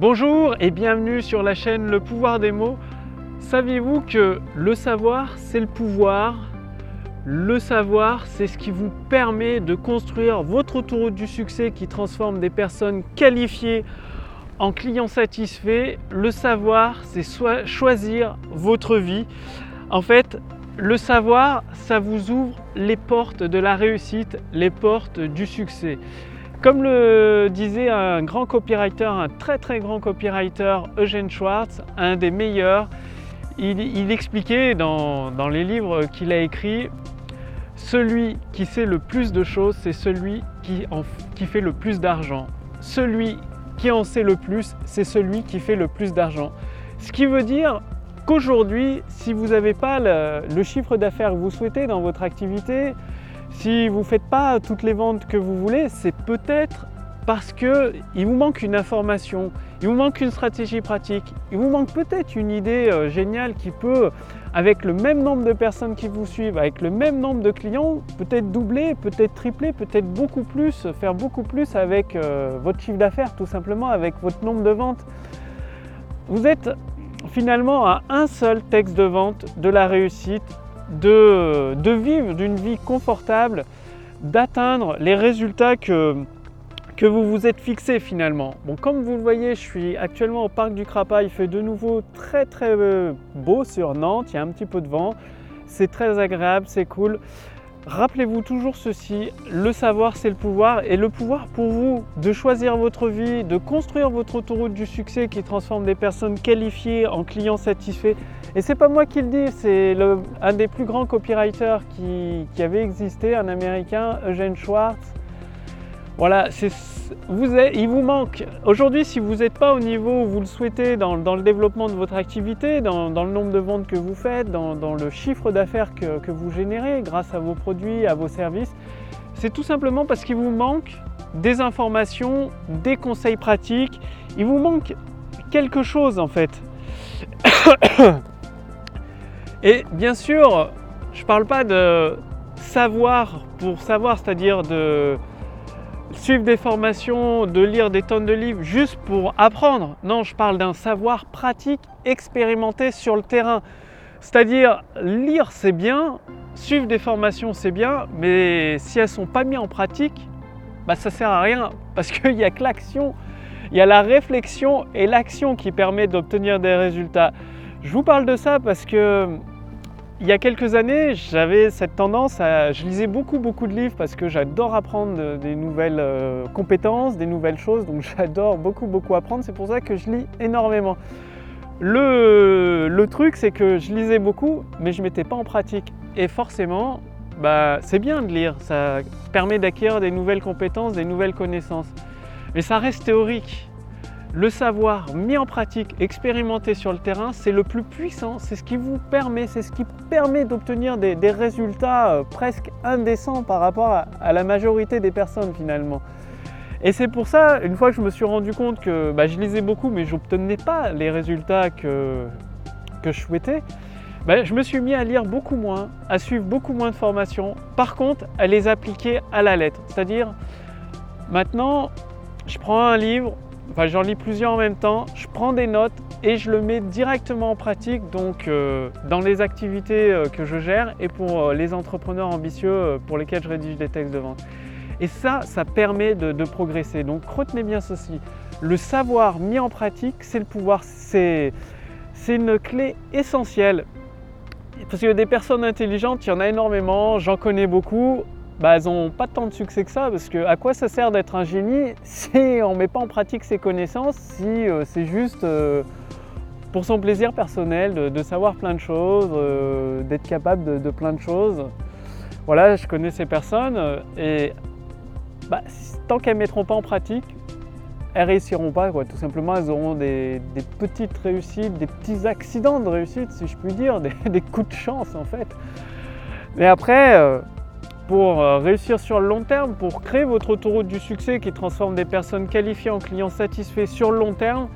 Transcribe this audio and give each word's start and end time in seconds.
Bonjour 0.00 0.54
et 0.60 0.70
bienvenue 0.70 1.20
sur 1.20 1.42
la 1.42 1.54
chaîne 1.54 1.90
Le 1.90 2.00
pouvoir 2.00 2.40
des 2.40 2.52
mots. 2.52 2.78
Saviez-vous 3.38 4.00
que 4.00 4.40
le 4.56 4.74
savoir, 4.74 5.36
c'est 5.36 5.60
le 5.60 5.66
pouvoir? 5.66 6.38
Le 7.26 7.58
savoir, 7.58 8.24
c'est 8.26 8.46
ce 8.46 8.56
qui 8.56 8.70
vous 8.70 8.88
permet 9.10 9.60
de 9.60 9.74
construire 9.74 10.42
votre 10.42 10.76
autoroute 10.76 11.14
du 11.14 11.26
succès 11.26 11.70
qui 11.70 11.86
transforme 11.86 12.40
des 12.40 12.48
personnes 12.48 13.02
qualifiées 13.14 13.84
en 14.58 14.72
clients 14.72 15.06
satisfaits. 15.06 15.98
Le 16.10 16.30
savoir, 16.30 17.04
c'est 17.04 17.66
choisir 17.66 18.38
votre 18.50 18.96
vie. 18.96 19.26
En 19.90 20.00
fait, 20.00 20.38
le 20.78 20.96
savoir, 20.96 21.62
ça 21.74 21.98
vous 21.98 22.30
ouvre 22.30 22.56
les 22.74 22.96
portes 22.96 23.42
de 23.42 23.58
la 23.58 23.76
réussite, 23.76 24.38
les 24.54 24.70
portes 24.70 25.20
du 25.20 25.44
succès. 25.44 25.98
Comme 26.62 26.82
le 26.82 27.48
disait 27.50 27.88
un 27.88 28.22
grand 28.22 28.44
copywriter, 28.44 29.06
un 29.06 29.28
très 29.28 29.56
très 29.56 29.80
grand 29.80 29.98
copywriter, 29.98 30.80
Eugène 30.98 31.30
Schwartz, 31.30 31.80
un 31.96 32.16
des 32.16 32.30
meilleurs, 32.30 32.90
il, 33.56 34.10
expliquait 34.10 34.74
dans, 34.74 35.30
les 35.50 35.64
livres 35.64 36.04
qu'il 36.04 36.32
a 36.32 36.40
écrits, 36.42 36.90
celui 37.76 38.36
qui 38.52 38.66
sait 38.66 38.84
le 38.84 38.98
plus 38.98 39.32
de 39.32 39.42
choses, 39.42 39.74
c'est 39.80 39.94
celui 39.94 40.42
qui, 40.62 41.46
fait 41.46 41.62
le 41.62 41.72
plus 41.72 41.98
d'argent. 41.98 42.46
Celui 42.80 43.38
qui 43.78 43.90
en 43.90 44.04
sait 44.04 44.22
le 44.22 44.36
plus, 44.36 44.76
c'est 44.84 45.04
celui 45.04 45.42
qui 45.44 45.60
fait 45.60 45.76
le 45.76 45.88
plus 45.88 46.12
d'argent. 46.12 46.52
Ce 46.98 47.10
qui 47.10 47.24
veut 47.24 47.42
dire 47.42 47.80
qu'aujourd'hui, 48.26 49.02
si 49.08 49.32
vous 49.32 49.48
n'avez 49.48 49.72
pas 49.72 49.98
le 49.98 50.62
chiffre 50.62 50.98
d'affaires 50.98 51.30
que 51.30 51.36
vous 51.36 51.50
souhaitez 51.50 51.86
dans 51.86 52.02
votre 52.02 52.22
activité, 52.22 52.92
si 53.50 53.88
vous 53.88 53.98
ne 53.98 54.04
faites 54.04 54.22
pas 54.22 54.60
toutes 54.60 54.82
les 54.82 54.92
ventes 54.92 55.26
que 55.26 55.36
vous 55.36 55.56
voulez, 55.56 55.88
c'est 55.88 56.14
peut-être 56.14 56.86
parce 57.26 57.52
qu'il 57.52 58.26
vous 58.26 58.34
manque 58.34 58.62
une 58.62 58.74
information, 58.74 59.52
il 59.82 59.88
vous 59.88 59.94
manque 59.94 60.20
une 60.20 60.30
stratégie 60.30 60.80
pratique, 60.80 61.34
il 61.52 61.58
vous 61.58 61.68
manque 61.68 61.92
peut-être 61.92 62.34
une 62.34 62.50
idée 62.50 62.88
euh, 62.90 63.08
géniale 63.08 63.54
qui 63.54 63.70
peut, 63.70 64.10
avec 64.52 64.84
le 64.84 64.94
même 64.94 65.22
nombre 65.22 65.44
de 65.44 65.52
personnes 65.52 65.94
qui 65.94 66.08
vous 66.08 66.26
suivent, 66.26 66.58
avec 66.58 66.80
le 66.80 66.90
même 66.90 67.20
nombre 67.20 67.42
de 67.42 67.50
clients, 67.50 68.02
peut-être 68.18 68.50
doubler, 68.50 68.94
peut-être 68.94 69.34
tripler, 69.34 69.72
peut-être 69.72 70.06
beaucoup 70.06 70.42
plus, 70.42 70.88
faire 70.98 71.14
beaucoup 71.14 71.42
plus 71.42 71.76
avec 71.76 72.16
euh, 72.16 72.58
votre 72.62 72.80
chiffre 72.80 72.98
d'affaires, 72.98 73.34
tout 73.36 73.46
simplement 73.46 73.90
avec 73.90 74.14
votre 74.22 74.44
nombre 74.44 74.62
de 74.62 74.70
ventes. 74.70 75.04
Vous 76.28 76.46
êtes 76.46 76.70
finalement 77.28 77.86
à 77.86 78.02
un 78.08 78.26
seul 78.26 78.62
texte 78.62 78.96
de 78.96 79.04
vente 79.04 79.44
de 79.58 79.68
la 79.68 79.86
réussite 79.86 80.58
de, 80.90 81.90
vivre 81.92 82.34
d'une 82.34 82.56
vie 82.56 82.78
confortable, 82.78 83.64
d'atteindre 84.22 84.96
les 85.00 85.14
résultats 85.14 85.76
que, 85.76 86.16
que 86.96 87.06
vous 87.06 87.30
vous 87.30 87.46
êtes 87.46 87.60
fixés 87.60 88.00
finalement. 88.00 88.54
Comme 88.80 89.02
vous 89.02 89.16
le 89.16 89.22
voyez, 89.22 89.54
je 89.54 89.60
suis 89.60 89.96
actuellement 89.96 90.44
au 90.44 90.48
parc 90.48 90.74
du 90.74 90.84
Crapa. 90.84 91.22
Il 91.22 91.30
fait 91.30 91.48
de 91.48 91.60
nouveau 91.60 92.02
très 92.14 92.44
très 92.46 92.70
euh, 92.70 93.12
beau 93.34 93.64
sur 93.64 93.94
Nantes. 93.94 94.32
Il 94.32 94.34
y 94.34 94.38
a 94.38 94.42
un 94.42 94.48
petit 94.48 94.66
peu 94.66 94.80
de 94.80 94.88
vent. 94.88 95.14
C'est 95.66 95.90
très 95.90 96.18
agréable, 96.18 96.66
c'est 96.68 96.86
cool. 96.86 97.20
Rappelez-vous 97.86 98.42
toujours 98.42 98.76
ceci, 98.76 99.30
le 99.50 99.72
savoir 99.72 100.16
c'est 100.16 100.28
le 100.28 100.34
pouvoir 100.34 100.84
et 100.84 100.96
le 100.96 101.08
pouvoir 101.08 101.46
pour 101.46 101.70
vous 101.70 102.04
de 102.18 102.32
choisir 102.32 102.76
votre 102.76 103.08
vie, 103.08 103.42
de 103.42 103.56
construire 103.56 104.10
votre 104.10 104.34
autoroute 104.36 104.74
du 104.74 104.84
succès 104.84 105.28
qui 105.28 105.42
transforme 105.42 105.86
des 105.86 105.94
personnes 105.94 106.38
qualifiées 106.38 107.06
en 107.06 107.24
clients 107.24 107.56
satisfaits. 107.56 108.16
Et 108.54 108.60
c'est 108.60 108.74
pas 108.74 108.88
moi 108.88 109.06
qui 109.06 109.22
le 109.22 109.28
dis, 109.28 109.52
c'est 109.52 109.96
un 110.42 110.52
des 110.52 110.68
plus 110.68 110.84
grands 110.84 111.06
copywriters 111.06 111.80
qui, 111.96 112.46
qui 112.54 112.62
avait 112.62 112.82
existé, 112.82 113.34
un 113.34 113.48
américain, 113.48 114.18
Eugene 114.28 114.56
Schwartz, 114.56 115.14
voilà, 116.18 116.48
vous 117.28 117.56
il 117.56 117.88
vous 117.88 118.02
manque. 118.02 118.44
Aujourd'hui, 118.64 119.04
si 119.04 119.20
vous 119.20 119.36
n'êtes 119.36 119.58
pas 119.58 119.72
au 119.72 119.80
niveau 119.80 120.22
où 120.22 120.26
vous 120.26 120.40
le 120.40 120.46
souhaitez 120.46 120.96
dans, 120.96 121.16
le 121.16 121.42
développement 121.42 121.86
de 121.86 121.94
votre 121.94 122.14
activité, 122.14 122.80
dans, 122.80 123.08
le 123.08 123.30
nombre 123.30 123.50
de 123.50 123.58
ventes 123.58 123.86
que 123.86 123.96
vous 123.96 124.14
faites, 124.14 124.50
dans, 124.50 124.94
le 124.94 125.10
chiffre 125.10 125.50
d'affaires 125.50 125.94
que, 125.94 126.30
vous 126.30 126.50
générez 126.50 127.02
grâce 127.02 127.34
à 127.34 127.38
vos 127.38 127.54
produits, 127.54 128.06
à 128.06 128.14
vos 128.14 128.28
services, 128.28 128.74
c'est 129.34 129.52
tout 129.52 129.62
simplement 129.62 130.04
parce 130.04 130.24
qu'il 130.24 130.36
vous 130.36 130.50
manque 130.50 130.92
des 131.34 131.60
informations, 131.60 132.50
des 132.68 132.96
conseils 132.96 133.36
pratiques. 133.36 134.00
Il 134.36 134.44
vous 134.44 134.58
manque 134.58 134.94
quelque 135.50 135.82
chose 135.82 136.18
en 136.18 136.28
fait. 136.28 136.50
Et 139.62 139.84
bien 139.92 140.14
sûr, 140.14 140.70
je 141.12 141.22
ne 141.22 141.26
parle 141.26 141.46
pas 141.46 141.64
de 141.64 142.16
savoir 142.56 143.44
pour 143.58 143.80
savoir, 143.80 144.18
c'est-à-dire 144.18 144.62
de 144.62 145.18
suivre 146.12 146.44
des 146.44 146.56
formations, 146.56 147.46
de 147.46 147.60
lire 147.60 147.90
des 147.90 148.02
tonnes 148.02 148.26
de 148.26 148.32
livres 148.32 148.62
juste 148.62 148.96
pour 149.04 149.34
apprendre. 149.38 149.96
Non, 150.02 150.22
je 150.22 150.34
parle 150.34 150.58
d'un 150.58 150.72
savoir 150.72 151.26
pratique 151.26 151.80
expérimenté 152.04 152.90
sur 152.90 153.16
le 153.16 153.22
terrain. 153.22 153.62
C'est-à-dire, 154.20 154.82
lire 155.02 155.52
c'est 155.52 155.72
bien, 155.72 156.18
suivre 156.54 156.86
des 156.86 156.98
formations 156.98 157.52
c'est 157.52 157.70
bien, 157.70 158.06
mais 158.18 158.78
si 158.78 158.98
elles 158.98 159.04
ne 159.04 159.08
sont 159.08 159.26
pas 159.26 159.44
mises 159.44 159.58
en 159.58 159.68
pratique, 159.68 160.28
bah, 160.86 160.94
ça 160.94 161.10
ne 161.10 161.14
sert 161.14 161.30
à 161.30 161.40
rien 161.40 161.70
parce 161.94 162.10
qu'il 162.10 162.34
n'y 162.36 162.44
a 162.44 162.50
que 162.50 162.62
l'action, 162.62 163.14
il 163.70 163.78
y 163.78 163.80
a 163.80 163.86
la 163.86 164.02
réflexion 164.02 164.86
et 164.94 165.06
l'action 165.06 165.56
qui 165.56 165.72
permet 165.72 166.06
d'obtenir 166.06 166.58
des 166.60 166.74
résultats. 166.74 167.32
Je 167.82 167.90
vous 167.92 168.02
parle 168.02 168.26
de 168.26 168.36
ça 168.36 168.58
parce 168.58 168.84
que 168.84 169.38
il 170.20 170.26
y 170.26 170.32
a 170.32 170.38
quelques 170.38 170.74
années, 170.74 171.14
j'avais 171.14 171.70
cette 171.70 171.96
tendance 171.96 172.40
à... 172.40 172.72
Je 172.72 172.84
lisais 172.84 173.06
beaucoup, 173.06 173.38
beaucoup 173.38 173.66
de 173.66 173.72
livres 173.72 173.94
parce 173.96 174.16
que 174.16 174.28
j'adore 174.28 174.74
apprendre 174.74 175.38
des 175.38 175.56
nouvelles 175.56 175.98
euh, 175.98 176.46
compétences, 176.48 177.16
des 177.16 177.24
nouvelles 177.24 177.56
choses. 177.56 177.86
Donc 177.86 178.02
j'adore 178.16 178.58
beaucoup, 178.58 178.86
beaucoup 178.86 179.14
apprendre. 179.14 179.42
C'est 179.44 179.54
pour 179.54 179.68
ça 179.68 179.80
que 179.80 179.96
je 179.96 180.10
lis 180.10 180.26
énormément. 180.38 180.98
Le, 181.80 183.06
truc, 183.10 183.36
c'est 183.36 183.50
que 183.50 183.78
je 183.78 183.94
lisais 183.94 184.18
beaucoup, 184.18 184.64
mais 184.78 184.92
je 184.92 184.98
ne 184.98 185.04
mettais 185.04 185.24
pas 185.24 185.36
en 185.36 185.44
pratique. 185.44 185.90
Et 186.16 186.28
forcément, 186.28 187.00
bah, 187.40 187.78
c'est 187.80 187.98
bien 187.98 188.20
de 188.20 188.30
lire. 188.30 188.56
Ça 188.58 188.98
permet 189.32 189.58
d'acquérir 189.58 190.00
des 190.00 190.10
nouvelles 190.10 190.42
compétences, 190.42 190.92
des 190.92 191.06
nouvelles 191.06 191.32
connaissances. 191.32 191.88
Mais 192.54 192.60
ça 192.60 192.78
reste 192.78 193.04
théorique. 193.04 193.69
Le 194.32 194.48
savoir 194.48 195.12
mis 195.12 195.36
en 195.36 195.44
pratique, 195.44 195.96
expérimenté 195.98 196.74
sur 196.74 196.92
le 196.92 196.98
terrain, 196.98 197.32
c'est 197.32 197.50
le 197.50 197.64
plus 197.64 197.82
puissant, 197.82 198.38
c'est 198.38 198.54
ce 198.54 198.62
qui 198.62 198.76
vous 198.76 198.98
permet, 199.10 199.48
c'est 199.48 199.62
ce 199.62 199.72
qui 199.72 199.84
permet 200.08 200.44
d'obtenir 200.44 200.98
des, 200.98 201.16
résultats 201.32 202.12
euh, 202.12 202.22
presque 202.22 202.70
indécents 202.84 203.42
par 203.42 203.58
rapport 203.58 204.04
à, 204.20 204.32
la 204.32 204.44
majorité 204.44 205.00
des 205.00 205.10
personnes 205.10 205.52
finalement. 205.52 206.00
Et 206.80 206.92
c'est 206.92 207.08
pour 207.08 207.26
ça, 207.26 207.60
une 207.60 207.74
fois 207.76 207.90
que 207.90 207.96
je 207.96 208.02
me 208.02 208.10
suis 208.10 208.24
rendu 208.24 208.52
compte 208.52 208.78
que 208.78 209.10
bah, 209.10 209.26
je 209.26 209.36
lisais 209.36 209.62
beaucoup 209.62 209.90
mais 209.90 210.04
je 210.04 210.12
n'obtenais 210.12 210.56
pas 210.56 210.92
les 210.92 211.10
résultats 211.10 211.70
que, 211.70 212.26
que 213.02 213.10
je 213.10 213.20
souhaitais, 213.20 213.64
bah, 214.26 214.44
je 214.44 214.54
me 214.54 214.62
suis 214.62 214.80
mis 214.80 214.94
à 214.94 215.02
lire 215.02 215.24
beaucoup 215.24 215.56
moins, 215.56 215.88
à 216.08 216.20
suivre 216.20 216.44
beaucoup 216.44 216.72
moins 216.72 216.90
de 216.90 216.96
formations. 216.96 217.56
Par 217.74 217.96
contre, 217.96 218.26
à 218.38 218.46
les 218.46 218.68
appliquer 218.68 219.20
à 219.32 219.42
la 219.42 219.56
lettre. 219.56 219.80
C'est-à-dire, 219.88 220.34
maintenant, 221.32 221.90
je 222.46 222.58
prends 222.58 222.84
un 222.84 222.96
livre, 222.96 223.36
enfin 223.70 223.86
j'en 223.86 224.02
lis 224.02 224.14
plusieurs 224.14 224.52
en 224.52 224.56
même 224.56 224.76
temps, 224.76 225.06
je 225.14 225.26
prends 225.26 225.52
des 225.52 225.66
notes 225.66 225.92
et 226.22 226.36
je 226.36 226.50
le 226.50 226.60
mets 226.60 226.80
directement 226.80 227.50
en 227.50 227.56
pratique 227.56 228.02
donc 228.10 228.48
euh, 228.48 228.90
dans 229.08 229.20
les 229.20 229.40
activités 229.40 230.12
euh, 230.12 230.26
que 230.26 230.44
je 230.44 230.58
gère 230.58 230.94
et 231.00 231.08
pour 231.08 231.40
euh, 231.40 231.54
les 231.54 231.72
entrepreneurs 231.72 232.28
ambitieux 232.28 232.98
pour 233.06 233.18
lesquels 233.18 233.42
je 233.42 233.48
rédige 233.48 233.76
des 233.76 233.88
textes 233.88 234.12
de 234.12 234.18
vente. 234.18 234.44
Et 235.00 235.06
ça, 235.06 235.40
ça 235.42 235.64
permet 235.64 236.14
de, 236.14 236.32
de 236.32 236.44
progresser. 236.44 237.04
Donc 237.04 237.24
retenez 237.24 237.62
bien 237.62 237.80
ceci, 237.80 238.20
le 238.60 238.76
savoir 238.76 239.38
mis 239.38 239.58
en 239.58 239.70
pratique, 239.70 240.16
c'est 240.20 240.38
le 240.38 240.44
pouvoir, 240.44 240.82
c'est 240.84 241.52
une 242.28 242.58
clé 242.58 242.96
essentielle. 243.12 243.86
Parce 244.88 245.02
que 245.02 245.12
des 245.12 245.26
personnes 245.26 245.64
intelligentes, 245.64 246.26
il 246.26 246.30
y 246.30 246.32
en 246.32 246.40
a 246.40 246.48
énormément, 246.48 247.18
j'en 247.18 247.36
connais 247.36 247.66
beaucoup, 247.66 248.24
bah, 248.60 248.76
elles 248.76 248.84
n'ont 248.84 249.08
pas 249.08 249.26
tant 249.26 249.46
de 249.46 249.54
succès 249.54 249.84
que 249.84 249.90
ça, 249.90 250.10
parce 250.10 250.28
que 250.28 250.44
à 250.44 250.56
quoi 250.56 250.74
ça 250.74 250.88
sert 250.88 251.10
d'être 251.10 251.34
un 251.34 251.44
génie 251.44 251.94
si 252.04 252.60
on 252.62 252.74
ne 252.74 252.76
met 252.76 252.88
pas 252.88 253.00
en 253.00 253.08
pratique 253.08 253.42
ses 253.42 253.58
connaissances, 253.58 254.16
si 254.16 254.44
euh, 254.44 254.84
c'est 254.84 255.06
juste 255.06 255.44
euh, 255.44 255.82
pour 256.70 256.84
son 256.84 257.00
plaisir 257.00 257.32
personnel 257.32 258.12
de, 258.12 258.22
savoir 258.22 258.54
plein 258.54 258.74
de 258.74 258.80
choses, 258.80 259.30
euh, 259.32 260.02
d'être 260.02 260.28
capable 260.28 260.82
de, 260.82 260.90
plein 260.90 261.14
de 261.14 261.20
choses. 261.20 261.64
Voilà, 262.46 262.76
je 262.76 262.86
connais 262.86 263.10
ces 263.10 263.26
personnes 263.26 264.02
et 264.16 264.52
bah, 265.48 265.62
tant 266.06 266.18
qu'elles 266.18 266.34
ne 266.34 266.40
mettront 266.40 266.64
pas 266.64 266.74
en 266.74 266.82
pratique, 266.82 267.24
elles 268.14 268.28
réussiront 268.28 268.70
pas. 268.70 268.92
Tout 268.92 269.16
simplement, 269.16 269.56
elles 269.56 269.70
auront 269.70 269.94
des, 269.94 270.40
petites 270.78 271.16
réussites, 271.18 271.74
des 271.74 271.86
petits 271.86 272.26
accidents 272.26 272.78
de 272.78 272.88
réussite, 272.88 273.32
si 273.32 273.48
je 273.48 273.56
puis 273.56 273.72
dire, 273.72 274.00
des, 274.02 274.12
des 274.30 274.40
coups 274.40 274.68
de 274.68 274.74
chance 274.74 275.14
en 275.16 275.24
fait. 275.24 275.48
Mais 276.56 276.66
après, 276.66 277.40
pour 278.10 278.42
euh, 278.42 278.58
réussir 278.58 278.98
sur 278.98 279.20
le 279.20 279.28
long 279.28 279.44
terme, 279.44 279.74
pour 279.74 280.02
créer 280.02 280.24
votre 280.24 280.50
autoroute 280.50 280.88
du 280.88 280.98
succès 280.98 281.38
qui 281.38 281.52
transforme 281.52 281.94
des 281.94 282.04
personnes 282.04 282.48
qualifiées 282.48 282.90
en 282.90 282.98
clients 282.98 283.30
satisfaits 283.30 283.86
sur 283.86 284.10
le 284.10 284.18
long 284.18 284.34
terme, 284.34 284.66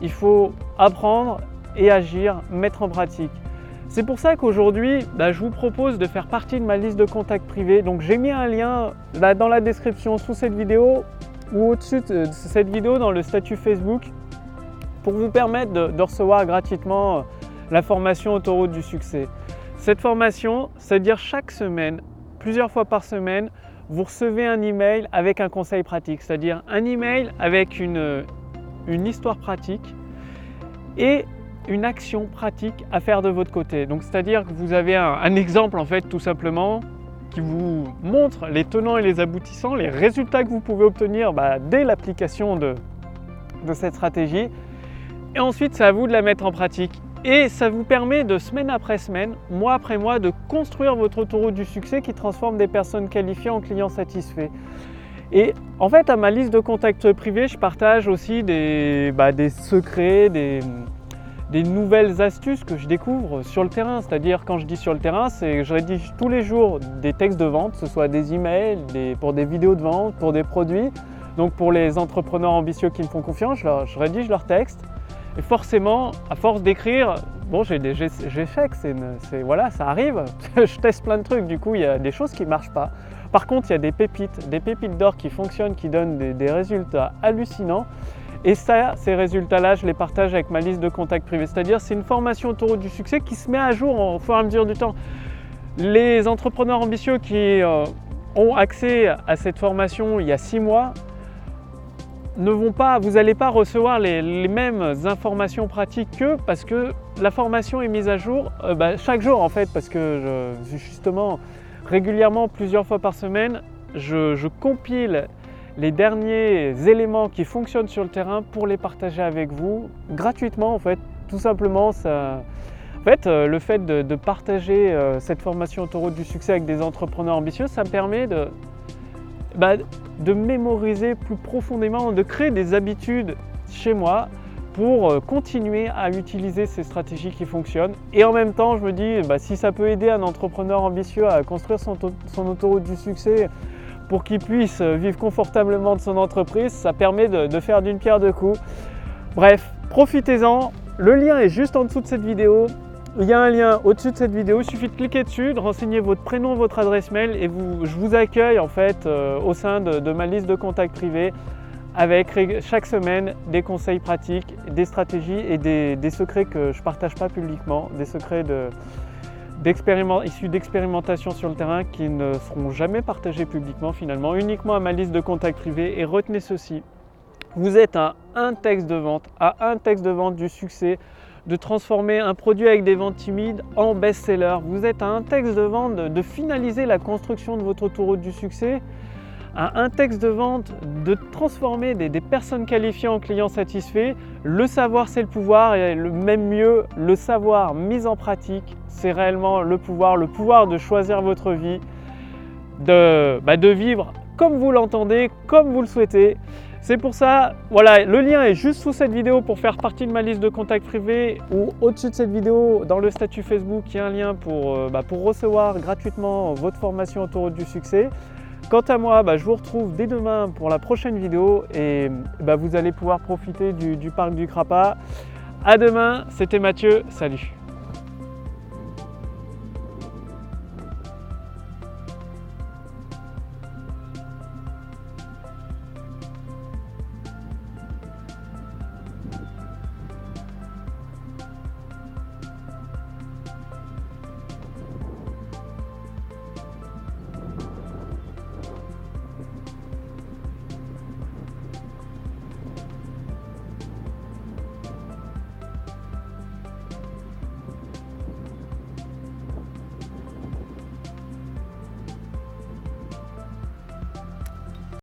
il 0.00 0.12
faut 0.12 0.52
apprendre 0.78 1.40
et 1.76 1.90
agir, 1.90 2.42
mettre 2.48 2.82
en 2.82 2.88
pratique. 2.88 3.32
C'est 3.88 4.06
pour 4.06 4.20
ça 4.20 4.36
qu'aujourd'hui, 4.36 5.00
bah, 5.16 5.32
je 5.32 5.40
vous 5.40 5.50
propose 5.50 5.98
de 5.98 6.06
faire 6.06 6.28
partie 6.28 6.60
de 6.60 6.64
ma 6.64 6.76
liste 6.76 6.96
de 6.96 7.06
contacts 7.06 7.48
privés. 7.48 7.82
Donc 7.82 8.02
j'ai 8.02 8.18
mis 8.18 8.30
un 8.30 8.46
lien 8.46 8.92
là 9.14 9.34
dans 9.34 9.48
la 9.48 9.60
description 9.60 10.16
sous 10.16 10.34
cette 10.34 10.54
vidéo 10.54 11.02
ou 11.52 11.72
au-dessus 11.72 12.02
de 12.02 12.26
cette 12.30 12.68
vidéo 12.68 12.98
dans 12.98 13.10
le 13.10 13.22
statut 13.22 13.56
Facebook. 13.56 14.02
pour 15.02 15.12
vous 15.12 15.28
permettre 15.28 15.72
de, 15.72 16.02
recevoir 16.02 16.46
gratuitement 16.46 17.18
euh, 17.18 17.22
la 17.72 17.82
formation 17.82 18.34
Autoroute 18.34 18.70
du 18.70 18.82
succès. 18.82 19.26
Cette 19.76 20.00
formation, 20.00 20.70
c'est-à-dire 20.78 21.18
chaque 21.18 21.50
semaine, 21.50 22.00
plusieurs 22.46 22.70
fois 22.70 22.84
par 22.84 23.02
semaine, 23.02 23.50
vous 23.88 24.04
recevez 24.04 24.46
un 24.46 24.62
email 24.62 25.08
avec 25.10 25.40
un 25.40 25.48
conseil 25.48 25.82
pratique, 25.82 26.22
c'est-à-dire 26.22 26.62
un 26.68 26.84
email 26.84 27.32
avec 27.40 27.80
une, 27.80 28.22
une 28.86 29.04
histoire 29.04 29.36
pratique 29.36 29.82
et 30.96 31.24
une 31.66 31.84
action 31.84 32.26
pratique 32.26 32.84
à 32.92 33.00
faire 33.00 33.20
de 33.20 33.30
votre 33.30 33.50
côté. 33.50 33.86
Donc 33.86 34.04
c'est-à-dire 34.04 34.44
que 34.44 34.52
vous 34.52 34.72
avez 34.72 34.94
un, 34.94 35.34
exemple 35.34 35.76
en 35.76 35.84
fait 35.84 36.02
tout 36.02 36.20
simplement 36.20 36.82
qui 37.30 37.40
vous 37.40 37.88
montre 38.04 38.46
les 38.46 38.64
tenants 38.64 38.96
et 38.96 39.02
les 39.02 39.18
aboutissants, 39.18 39.74
les 39.74 39.88
résultats 39.88 40.44
que 40.44 40.48
vous 40.48 40.60
pouvez 40.60 40.84
obtenir 40.84 41.32
bah, 41.32 41.58
dès 41.58 41.82
l'application 41.82 42.54
de, 42.54 42.76
de 43.66 43.72
cette 43.72 43.94
stratégie. 43.94 44.50
Et 45.34 45.40
ensuite 45.40 45.74
c'est 45.74 45.82
à 45.82 45.90
vous 45.90 46.06
de 46.06 46.12
la 46.12 46.22
mettre 46.22 46.46
en 46.46 46.52
pratique. 46.52 47.02
Et 47.28 47.48
ça 47.48 47.68
vous 47.68 47.82
permet 47.82 48.22
de 48.22 48.38
semaine 48.38 48.70
après 48.70 48.98
semaine, 48.98 49.34
mois 49.50 49.74
après 49.74 49.98
mois, 49.98 50.20
de 50.20 50.30
construire 50.46 50.94
votre 50.94 51.18
autoroute 51.18 51.54
du 51.54 51.64
succès 51.64 52.00
qui 52.00 52.14
transforme 52.14 52.56
des 52.56 52.68
personnes 52.68 53.08
qualifiées 53.08 53.50
en 53.50 53.60
clients 53.60 53.88
satisfaits. 53.88 54.48
Et 55.32 55.52
en 55.80 55.88
fait, 55.88 56.08
à 56.08 56.14
ma 56.14 56.30
liste 56.30 56.52
de 56.52 56.60
contacts 56.60 57.12
privés, 57.14 57.48
je 57.48 57.58
partage 57.58 58.06
aussi 58.06 58.44
des, 58.44 59.12
bah, 59.12 59.32
secrets, 59.48 60.28
des, 60.28 60.60
des 61.50 61.64
nouvelles 61.64 62.22
astuces 62.22 62.62
que 62.62 62.76
je 62.76 62.86
découvre 62.86 63.42
sur 63.42 63.64
le 63.64 63.70
terrain. 63.70 64.02
C'est-à-dire, 64.02 64.44
quand 64.44 64.58
je 64.58 64.66
dis 64.66 64.76
sur 64.76 64.94
le 64.94 65.00
terrain, 65.00 65.28
c'est 65.28 65.52
que 65.58 65.64
je 65.64 65.74
rédige 65.74 66.12
tous 66.18 66.28
les 66.28 66.42
jours 66.42 66.78
des 67.02 67.12
textes 67.12 67.40
de 67.40 67.44
vente, 67.44 67.72
que 67.72 67.78
ce 67.78 67.86
soit 67.86 68.06
des 68.06 68.34
emails, 68.34 68.78
pour 69.18 69.32
des 69.32 69.46
vidéos 69.46 69.74
de 69.74 69.82
vente, 69.82 70.14
pour 70.14 70.32
des 70.32 70.44
produits. 70.44 70.92
Donc, 71.36 71.54
pour 71.54 71.72
les 71.72 71.98
entrepreneurs 71.98 72.52
ambitieux 72.52 72.90
qui 72.90 73.02
me 73.02 73.08
font 73.08 73.20
confiance, 73.20 73.58
je, 73.58 73.98
rédige 73.98 74.28
leurs 74.28 74.46
textes. 74.46 74.84
Et 75.38 75.42
forcément, 75.42 76.12
à 76.30 76.34
force 76.34 76.62
d'écrire, 76.62 77.16
bon, 77.50 77.62
j'ai 77.62 77.78
des 77.78 78.02
échecs, 78.02 78.74
c'est, 78.74 79.42
voilà, 79.42 79.70
ça 79.70 79.88
arrive. 79.88 80.24
je 80.56 80.78
teste 80.78 81.04
plein 81.04 81.18
de 81.18 81.22
trucs, 81.22 81.46
du 81.46 81.58
coup, 81.58 81.74
il 81.74 81.82
y 81.82 81.84
a 81.84 81.98
des 81.98 82.10
choses 82.10 82.32
qui 82.32 82.44
ne 82.44 82.48
marchent 82.48 82.72
pas. 82.72 82.90
Par 83.32 83.46
contre, 83.46 83.68
il 83.70 83.72
y 83.72 83.76
a 83.76 83.78
des 83.78 83.92
pépites, 83.92 84.48
des 84.48 84.60
pépites 84.60 84.96
d'or 84.96 85.16
qui 85.16 85.28
fonctionnent, 85.28 85.74
qui 85.74 85.88
donnent 85.88 86.16
des 86.18 86.50
résultats 86.50 87.12
hallucinants. 87.22 87.86
Et 88.44 88.54
ça, 88.54 88.94
ces 88.96 89.14
résultats-là, 89.14 89.74
je 89.74 89.86
les 89.86 89.94
partage 89.94 90.32
avec 90.32 90.50
ma 90.50 90.60
liste 90.60 90.80
de 90.80 90.88
contacts 90.88 91.26
privés. 91.26 91.46
C'est-à-dire, 91.46 91.80
c'est 91.80 91.94
une 91.94 92.04
formation 92.04 92.50
autour 92.50 92.76
du 92.76 92.88
succès 92.88 93.20
qui 93.20 93.34
se 93.34 93.50
met 93.50 93.58
à 93.58 93.72
jour 93.72 93.98
au 93.98 94.18
fur 94.18 94.34
et 94.34 94.38
à 94.38 94.42
mesure 94.42 94.64
du 94.64 94.74
temps. 94.74 94.94
Les 95.78 96.28
entrepreneurs 96.28 96.80
ambitieux 96.80 97.18
qui 97.18 97.60
euh, 97.60 97.84
ont 98.36 98.54
accès 98.54 99.08
à 99.26 99.36
cette 99.36 99.58
formation 99.58 100.20
il 100.20 100.26
y 100.26 100.32
a 100.32 100.38
six 100.38 100.60
mois 100.60 100.94
ne 102.38 102.50
vont 102.50 102.72
pas, 102.72 102.98
vous 102.98 103.12
n'allez 103.12 103.34
pas 103.34 103.48
recevoir 103.48 103.98
les, 103.98 104.48
mêmes 104.48 104.94
informations 105.04 105.68
pratiques 105.68 106.18
qu'eux 106.18 106.36
parce 106.46 106.64
que 106.64 106.92
la 107.20 107.30
formation 107.30 107.82
est 107.82 107.88
mise 107.88 108.08
à 108.08 108.16
jour 108.16 108.52
euh, 108.64 108.74
bah, 108.74 108.96
chaque 108.96 109.22
jour 109.22 109.42
en 109.42 109.48
fait 109.48 109.68
parce 109.72 109.88
que 109.88 110.52
justement 110.74 111.38
régulièrement 111.86 112.48
plusieurs 112.48 112.86
fois 112.86 112.98
par 112.98 113.14
semaine 113.14 113.62
je, 113.96 114.48
compile 114.60 115.28
les 115.78 115.90
derniers 115.90 116.88
éléments 116.88 117.28
qui 117.28 117.44
fonctionnent 117.44 117.88
sur 117.88 118.02
le 118.02 118.08
terrain 118.08 118.42
pour 118.42 118.66
les 118.66 118.76
partager 118.76 119.22
avec 119.22 119.52
vous 119.52 119.90
gratuitement 120.10 120.74
en 120.74 120.78
fait. 120.78 120.98
Tout 121.28 121.38
simplement, 121.38 121.92
ça... 121.92 122.42
euh, 123.26 123.46
le 123.46 123.58
fait 123.58 123.84
de, 123.84 124.16
partager 124.16 124.92
euh, 124.92 125.20
cette 125.20 125.42
formation 125.42 125.82
autoroute 125.82 126.14
du 126.14 126.24
succès 126.24 126.52
avec 126.52 126.64
des 126.64 126.82
entrepreneurs 126.82 127.36
ambitieux, 127.36 127.66
ça 127.66 127.84
me 127.84 127.88
permet 127.88 128.26
de, 128.26 128.48
bah, 129.56 129.76
de 130.18 130.32
mémoriser 130.32 131.14
plus 131.14 131.36
profondément, 131.36 132.12
de 132.12 132.22
créer 132.22 132.50
des 132.50 132.74
habitudes 132.74 133.36
chez 133.70 133.94
moi 133.94 134.28
pour 134.74 135.10
euh, 135.10 135.20
continuer 135.20 135.88
à 135.88 136.10
utiliser 136.10 136.66
ces 136.66 136.82
stratégies 136.82 137.30
qui 137.30 137.46
fonctionnent. 137.46 137.94
Et 138.12 138.24
en 138.24 138.32
même 138.32 138.52
temps, 138.52 138.76
je 138.76 138.84
me 138.84 138.92
dis, 138.92 139.26
bah, 139.26 139.38
si 139.38 139.56
ça 139.56 139.72
peut 139.72 139.88
aider 139.88 140.10
un 140.10 140.22
entrepreneur 140.22 140.82
ambitieux 140.82 141.26
à 141.26 141.42
construire 141.42 141.80
son, 141.80 141.96
son 142.26 142.46
autoroute 142.46 142.82
du 142.82 142.96
succès 142.96 143.48
pour 144.08 144.22
qu'il 144.22 144.38
puisse 144.38 144.80
vivre 144.80 145.18
confortablement 145.18 145.96
de 145.96 146.00
son 146.00 146.16
entreprise, 146.16 146.72
ça 146.72 146.92
permet 146.92 147.28
de, 147.28 147.60
faire 147.60 147.82
d'une 147.82 147.98
pierre 147.98 148.20
deux 148.20 148.32
coups. 148.32 148.60
Bref, 149.34 149.72
profitez-en. 149.88 150.72
Le 150.98 151.14
lien 151.14 151.38
est 151.38 151.48
juste 151.48 151.74
en 151.76 151.84
dessous 151.84 152.00
de 152.00 152.06
cette 152.06 152.24
vidéo. 152.24 152.66
Il 153.18 153.24
y 153.24 153.32
a 153.32 153.40
un 153.40 153.48
lien 153.48 153.80
au-dessus 153.82 154.12
de 154.12 154.16
cette 154.18 154.34
vidéo, 154.34 154.60
il 154.60 154.68
suffit 154.68 154.88
de 154.88 154.94
cliquer 154.94 155.24
dessus, 155.24 155.54
de 155.54 155.58
renseigner 155.58 156.00
votre 156.00 156.20
prénom, 156.20 156.54
votre 156.54 156.78
adresse 156.78 157.10
mail 157.10 157.30
et 157.30 157.48
je 157.48 157.96
vous 157.96 158.14
accueille 158.14 158.58
en 158.58 158.68
fait 158.68 159.06
euh, 159.06 159.40
au 159.40 159.54
sein 159.54 159.80
de, 159.80 160.12
ma 160.12 160.26
liste 160.26 160.46
de 160.46 160.54
contacts 160.54 160.94
privés 160.94 161.32
avec 161.94 162.38
chaque 162.60 162.84
semaine 162.84 163.34
des 163.50 163.62
conseils 163.62 164.00
pratiques, 164.00 164.54
des 164.70 164.84
stratégies 164.84 165.38
et 165.48 165.56
des, 165.56 166.10
secrets 166.10 166.44
que 166.44 166.72
je 166.72 166.78
ne 166.78 166.84
partage 166.84 167.14
pas 167.14 167.30
publiquement, 167.30 167.88
des 167.96 168.04
secrets 168.04 168.44
issus 170.26 170.48
d'expérimentations 170.50 171.30
sur 171.30 171.48
le 171.48 171.54
terrain 171.54 171.84
qui 171.84 172.10
ne 172.10 172.34
seront 172.34 172.70
jamais 172.70 173.00
partagés 173.00 173.46
publiquement 173.46 173.94
finalement, 173.94 174.34
uniquement 174.34 174.74
à 174.74 174.80
ma 174.80 174.92
liste 174.92 175.12
de 175.12 175.20
contacts 175.20 175.58
privés. 175.58 175.98
Et 175.98 176.04
retenez 176.04 176.40
ceci, 176.40 176.82
vous 177.54 177.78
êtes 177.78 177.96
à 177.96 178.14
un 178.34 178.52
texte 178.52 178.86
de 178.86 178.96
vente, 178.96 179.24
à 179.40 179.70
un 179.70 179.78
texte 179.78 180.04
de 180.04 180.10
vente 180.10 180.36
du 180.36 180.50
succès 180.50 180.98
de 181.46 181.56
transformer 181.56 182.18
un 182.18 182.34
produit 182.34 182.68
avec 182.68 182.84
des 182.84 182.94
ventes 182.94 183.16
timides 183.16 183.62
en 183.76 183.94
best-seller. 183.94 184.58
Vous 184.64 184.84
êtes 184.84 185.02
à 185.02 185.06
un 185.06 185.22
texte 185.22 185.54
de 185.54 185.62
vente 185.62 185.94
de 185.96 186.22
finaliser 186.22 186.86
la 186.86 186.98
construction 186.98 187.56
de 187.56 187.62
votre 187.62 187.84
autoroute 187.84 188.20
du 188.20 188.32
succès 188.32 188.82
un 189.56 189.88
texte 189.88 190.20
de 190.20 190.28
vente 190.28 190.72
de 191.04 191.16
transformer 191.32 191.94
des, 191.94 192.20
personnes 192.20 192.66
qualifiées 192.66 193.08
en 193.08 193.18
clients 193.18 193.48
satisfaits. 193.48 194.14
Le 194.42 194.66
savoir, 194.66 195.08
c'est 195.08 195.22
le 195.22 195.28
pouvoir 195.28 195.74
et 195.74 195.94
le, 195.94 196.10
même 196.10 196.48
mieux, 196.48 196.84
le 196.96 197.16
savoir 197.16 197.74
mis 197.74 198.06
en 198.06 198.16
pratique, 198.16 198.76
c'est 198.88 199.12
réellement 199.12 199.62
le 199.62 199.78
pouvoir, 199.78 200.16
le 200.16 200.26
pouvoir 200.26 200.66
de 200.66 200.76
choisir 200.76 201.22
votre 201.22 201.52
vie, 201.52 201.80
de, 202.80 203.40
bah, 203.40 203.56
de 203.56 203.68
vivre 203.68 204.12
comme 204.36 204.58
vous 204.58 204.70
l'entendez, 204.70 205.30
comme 205.46 205.72
vous 205.72 205.80
le 205.80 205.86
souhaitez. 205.86 206.36
C'est 206.86 206.98
pour 206.98 207.14
ça, 207.14 207.54
voilà, 207.68 208.04
le 208.04 208.20
lien 208.20 208.44
est 208.44 208.54
juste 208.54 208.80
sous 208.80 208.92
cette 208.92 209.10
vidéo 209.10 209.40
pour 209.40 209.58
faire 209.58 209.76
partie 209.76 210.06
de 210.06 210.12
ma 210.12 210.22
liste 210.22 210.38
de 210.38 210.48
contacts 210.48 210.86
privés 210.86 211.42
ou 211.50 211.70
au-dessus 211.80 212.10
de 212.10 212.14
cette 212.14 212.30
vidéo, 212.30 212.84
dans 212.84 213.00
le 213.00 213.10
statut 213.10 213.42
Facebook, 213.42 213.82
il 213.88 213.96
y 213.96 213.98
a 213.98 214.06
un 214.06 214.10
lien 214.10 214.34
pour, 214.36 214.76
euh, 214.76 214.88
bah, 214.88 215.00
recevoir 215.10 215.80
gratuitement 215.80 216.54
votre 216.54 216.76
formation 216.76 217.24
autour 217.24 217.50
du 217.50 217.64
succès. 217.64 218.08
Quant 218.70 218.82
à 218.82 218.98
moi, 218.98 219.24
bah, 219.24 219.36
je 219.36 219.44
vous 219.44 219.56
retrouve 219.56 219.96
dès 219.96 220.06
demain 220.06 220.48
pour 220.54 220.68
la 220.68 220.78
prochaine 220.78 221.18
vidéo 221.18 221.64
et 221.74 222.08
bah, 222.38 222.54
vous 222.54 222.76
allez 222.76 222.92
pouvoir 222.92 223.18
profiter 223.18 223.72
du, 223.72 223.96
du 223.96 224.12
parc 224.12 224.36
du 224.36 224.46
Crapa. 224.46 224.96
A 225.64 225.78
demain, 225.78 226.26
c'était 226.28 226.60
Mathieu, 226.60 227.02
salut 227.08 227.55